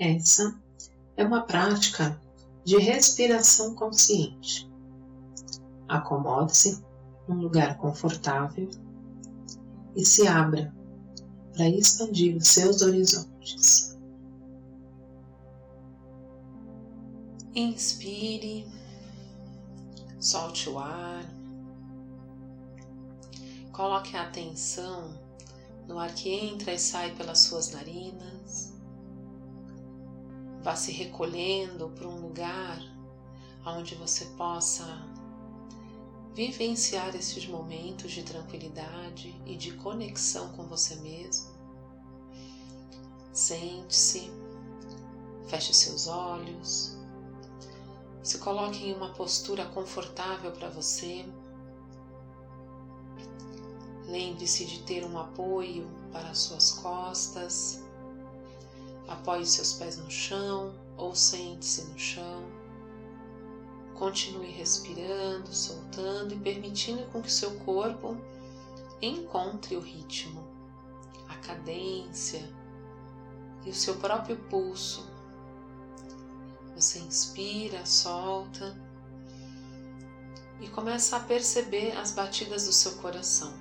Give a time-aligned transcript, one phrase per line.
[0.00, 0.58] Essa
[1.14, 2.18] é uma prática
[2.64, 4.66] de respiração consciente.
[5.86, 6.82] Acomode-se
[7.28, 8.70] num lugar confortável
[9.94, 10.74] e se abra
[11.52, 13.94] para expandir os seus horizontes.
[17.54, 18.66] Inspire,
[20.18, 21.24] solte o ar,
[23.70, 25.12] coloque a atenção
[25.86, 28.69] no ar que entra e sai pelas suas narinas.
[30.62, 32.78] Vá se recolhendo para um lugar
[33.64, 34.84] onde você possa
[36.34, 41.50] vivenciar esses momentos de tranquilidade e de conexão com você mesmo.
[43.32, 44.30] Sente-se,
[45.48, 46.96] feche seus olhos,
[48.22, 51.24] se coloque em uma postura confortável para você.
[54.06, 57.82] Lembre-se de ter um apoio para as suas costas.
[59.10, 62.44] Apoie seus pés no chão ou sente-se no chão.
[63.94, 68.16] Continue respirando, soltando e permitindo com que seu corpo
[69.02, 70.46] encontre o ritmo,
[71.28, 72.48] a cadência
[73.66, 75.06] e o seu próprio pulso.
[76.76, 78.74] Você inspira, solta
[80.60, 83.52] e começa a perceber as batidas do seu coração.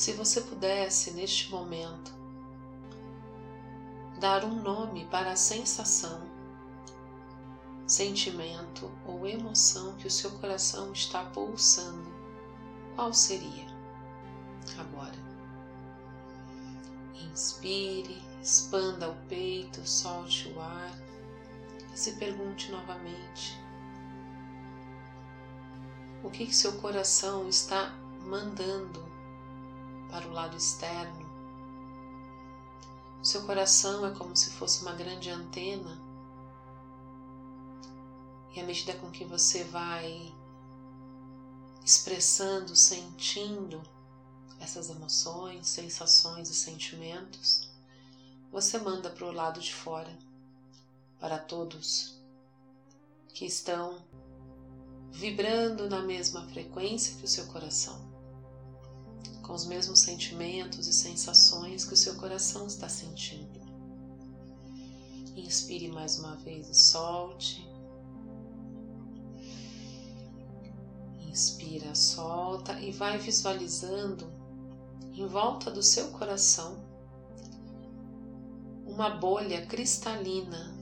[0.00, 2.10] Se você pudesse, neste momento,
[4.18, 6.22] dar um nome para a sensação,
[7.86, 12.10] sentimento ou emoção que o seu coração está pulsando,
[12.96, 13.66] qual seria?
[14.78, 15.18] Agora.
[17.30, 20.98] Inspire, expanda o peito, solte o ar
[21.92, 23.54] e se pergunte novamente:
[26.24, 29.09] o que, que seu coração está mandando
[30.10, 31.28] para o lado externo?
[33.22, 36.00] Seu coração é como se fosse uma grande antena,
[38.52, 40.34] e à medida com que você vai
[41.84, 43.82] expressando, sentindo
[44.58, 47.70] essas emoções, sensações e sentimentos,
[48.50, 50.18] você manda para o lado de fora,
[51.18, 52.18] para todos
[53.32, 54.02] que estão
[55.10, 58.09] vibrando na mesma frequência que o seu coração
[59.50, 63.60] com os mesmos sentimentos e sensações que o seu coração está sentindo.
[65.34, 67.68] Inspire mais uma vez e solte.
[71.28, 74.32] Inspira, solta e vai visualizando
[75.12, 76.88] em volta do seu coração
[78.86, 80.72] uma bolha cristalina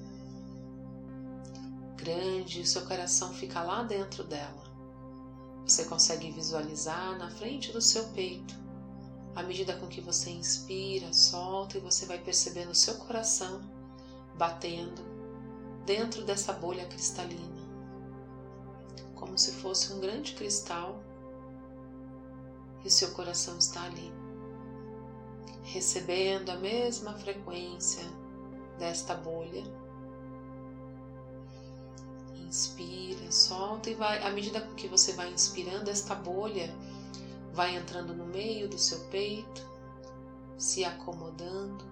[1.96, 4.67] grande, o seu coração fica lá dentro dela.
[5.68, 8.54] Você consegue visualizar na frente do seu peito,
[9.36, 13.60] à medida com que você inspira, solta e você vai percebendo o seu coração
[14.38, 15.02] batendo
[15.84, 17.60] dentro dessa bolha cristalina,
[19.14, 21.02] como se fosse um grande cristal
[22.82, 24.10] e seu coração está ali,
[25.64, 28.04] recebendo a mesma frequência
[28.78, 29.64] desta bolha
[32.48, 36.74] Inspira, solta e vai, à medida que você vai inspirando, esta bolha
[37.52, 39.68] vai entrando no meio do seu peito,
[40.56, 41.84] se acomodando.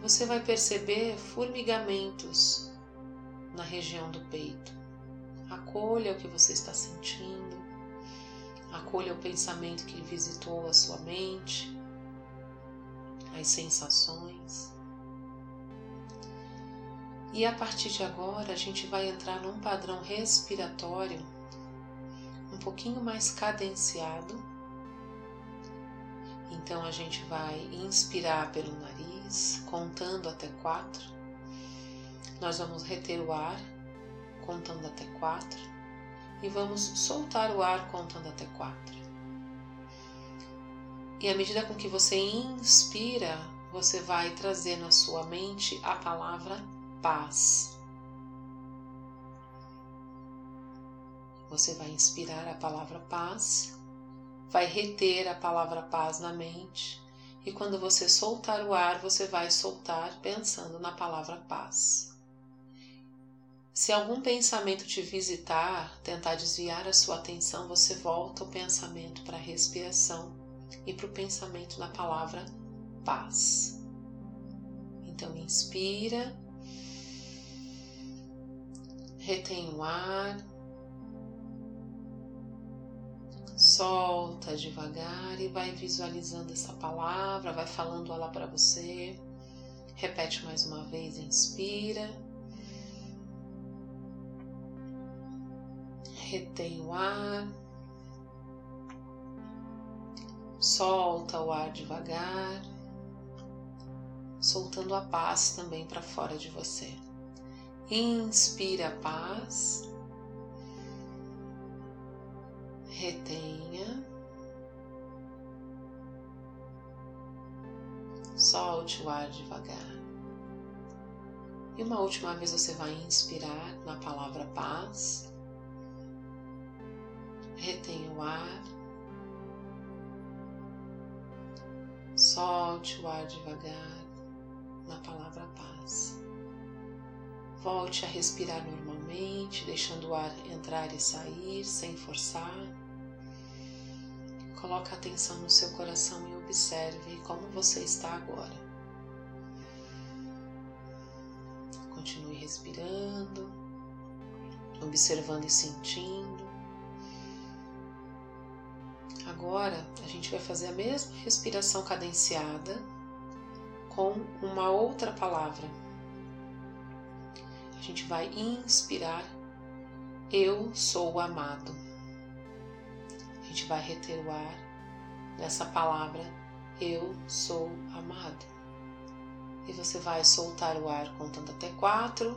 [0.00, 2.70] Você vai perceber formigamentos
[3.56, 4.72] na região do peito.
[5.50, 7.56] Acolha o que você está sentindo,
[8.70, 11.76] acolha o pensamento que visitou a sua mente,
[13.36, 14.75] as sensações.
[17.36, 21.22] E a partir de agora a gente vai entrar num padrão respiratório
[22.50, 24.42] um pouquinho mais cadenciado.
[26.50, 31.04] Então a gente vai inspirar pelo nariz, contando até quatro.
[32.40, 33.60] Nós vamos reter o ar,
[34.46, 35.60] contando até quatro,
[36.42, 38.96] e vamos soltar o ar contando até quatro.
[41.20, 43.36] E à medida com que você inspira,
[43.70, 47.76] você vai trazer na sua mente a palavra paz.
[51.48, 53.78] Você vai inspirar a palavra paz,
[54.50, 57.00] vai reter a palavra paz na mente,
[57.44, 62.16] e quando você soltar o ar, você vai soltar pensando na palavra paz.
[63.72, 69.36] Se algum pensamento te visitar, tentar desviar a sua atenção, você volta o pensamento para
[69.36, 70.34] a respiração
[70.86, 72.44] e para o pensamento na palavra
[73.04, 73.78] paz.
[75.04, 76.34] Então, inspira
[79.26, 80.36] retém o ar,
[83.56, 89.18] Solta devagar e vai visualizando essa palavra, vai falando ela para você.
[89.94, 92.10] Repete mais uma vez, inspira.
[96.16, 97.48] Retém o ar.
[100.60, 102.60] Solta o ar devagar,
[104.38, 106.94] soltando a paz também para fora de você.
[107.88, 109.88] Inspira paz.
[112.88, 114.04] Retenha.
[118.34, 119.96] Solte o ar devagar.
[121.78, 125.32] E uma última vez você vai inspirar na palavra paz.
[127.56, 128.62] Retenha o ar.
[132.16, 134.04] Solte o ar devagar
[134.88, 136.25] na palavra paz.
[137.62, 142.54] Volte a respirar normalmente, deixando o ar entrar e sair sem forçar.
[144.60, 148.54] Coloque a atenção no seu coração e observe como você está agora.
[151.90, 153.50] Continue respirando,
[154.82, 156.46] observando e sentindo.
[159.26, 162.80] Agora a gente vai fazer a mesma respiração cadenciada
[163.88, 165.85] com uma outra palavra.
[167.86, 169.24] A gente vai inspirar
[170.32, 171.72] eu sou amado.
[173.38, 174.54] A gente vai reter o ar
[175.38, 176.20] nessa palavra
[176.80, 178.44] eu sou amado.
[179.68, 182.36] E você vai soltar o ar contando até quatro,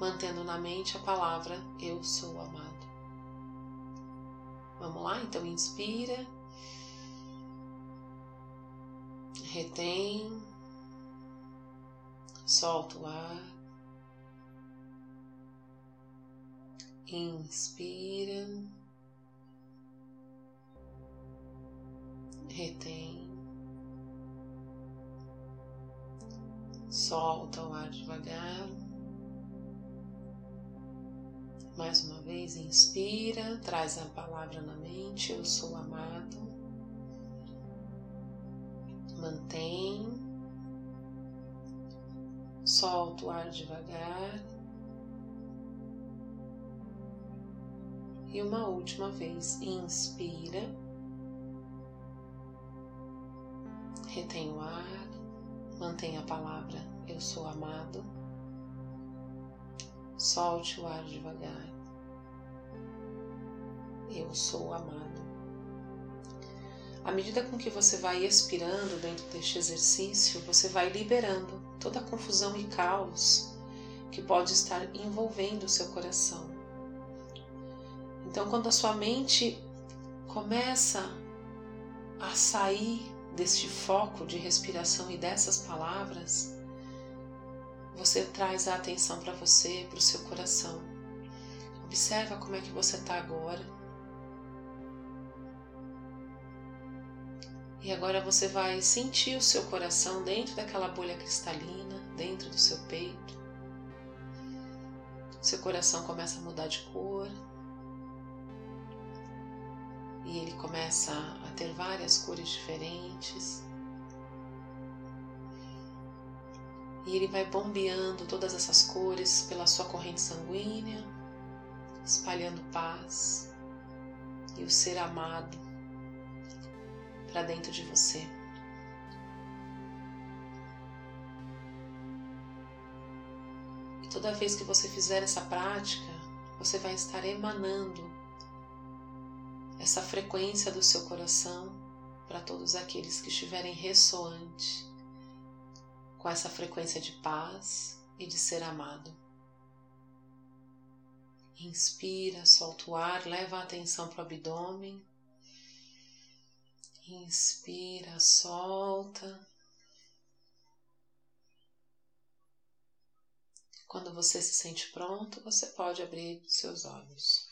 [0.00, 2.88] mantendo na mente a palavra eu sou amado.
[4.80, 5.22] Vamos lá?
[5.22, 6.26] Então inspira,
[9.52, 10.42] retém,
[12.44, 13.57] solta o ar.
[17.10, 18.46] Inspira,
[22.50, 23.30] retém,
[26.90, 28.68] solta o ar devagar.
[31.78, 36.36] Mais uma vez, inspira, traz a palavra na mente: Eu sou amado.
[39.16, 40.06] Mantém,
[42.66, 44.57] solta o ar devagar.
[48.30, 50.62] E uma última vez, inspira,
[54.08, 55.08] retém o ar,
[55.78, 58.04] mantém a palavra Eu sou amado,
[60.18, 61.66] solte o ar devagar.
[64.10, 65.22] Eu sou amado.
[67.02, 72.04] À medida com que você vai expirando dentro deste exercício, você vai liberando toda a
[72.04, 73.54] confusão e caos
[74.12, 76.57] que pode estar envolvendo o seu coração.
[78.28, 79.58] Então, quando a sua mente
[80.28, 81.02] começa
[82.20, 86.54] a sair deste foco de respiração e dessas palavras,
[87.96, 90.78] você traz a atenção para você, para o seu coração.
[91.86, 93.64] Observa como é que você está agora.
[97.80, 102.76] E agora você vai sentir o seu coração dentro daquela bolha cristalina, dentro do seu
[102.88, 103.38] peito.
[105.40, 107.26] Seu coração começa a mudar de cor,
[110.24, 113.62] e ele começa a ter várias cores diferentes.
[117.06, 121.02] E ele vai bombeando todas essas cores pela sua corrente sanguínea,
[122.04, 123.50] espalhando paz
[124.58, 125.56] e o ser amado
[127.32, 128.28] para dentro de você.
[134.02, 136.12] E toda vez que você fizer essa prática,
[136.58, 138.17] você vai estar emanando
[139.78, 141.72] essa frequência do seu coração
[142.26, 144.86] para todos aqueles que estiverem ressoante
[146.18, 149.16] com essa frequência de paz e de ser amado.
[151.60, 155.04] Inspira, solta o ar, leva a atenção para o abdômen.
[157.06, 159.48] Inspira, solta.
[163.86, 167.47] Quando você se sente pronto, você pode abrir seus olhos.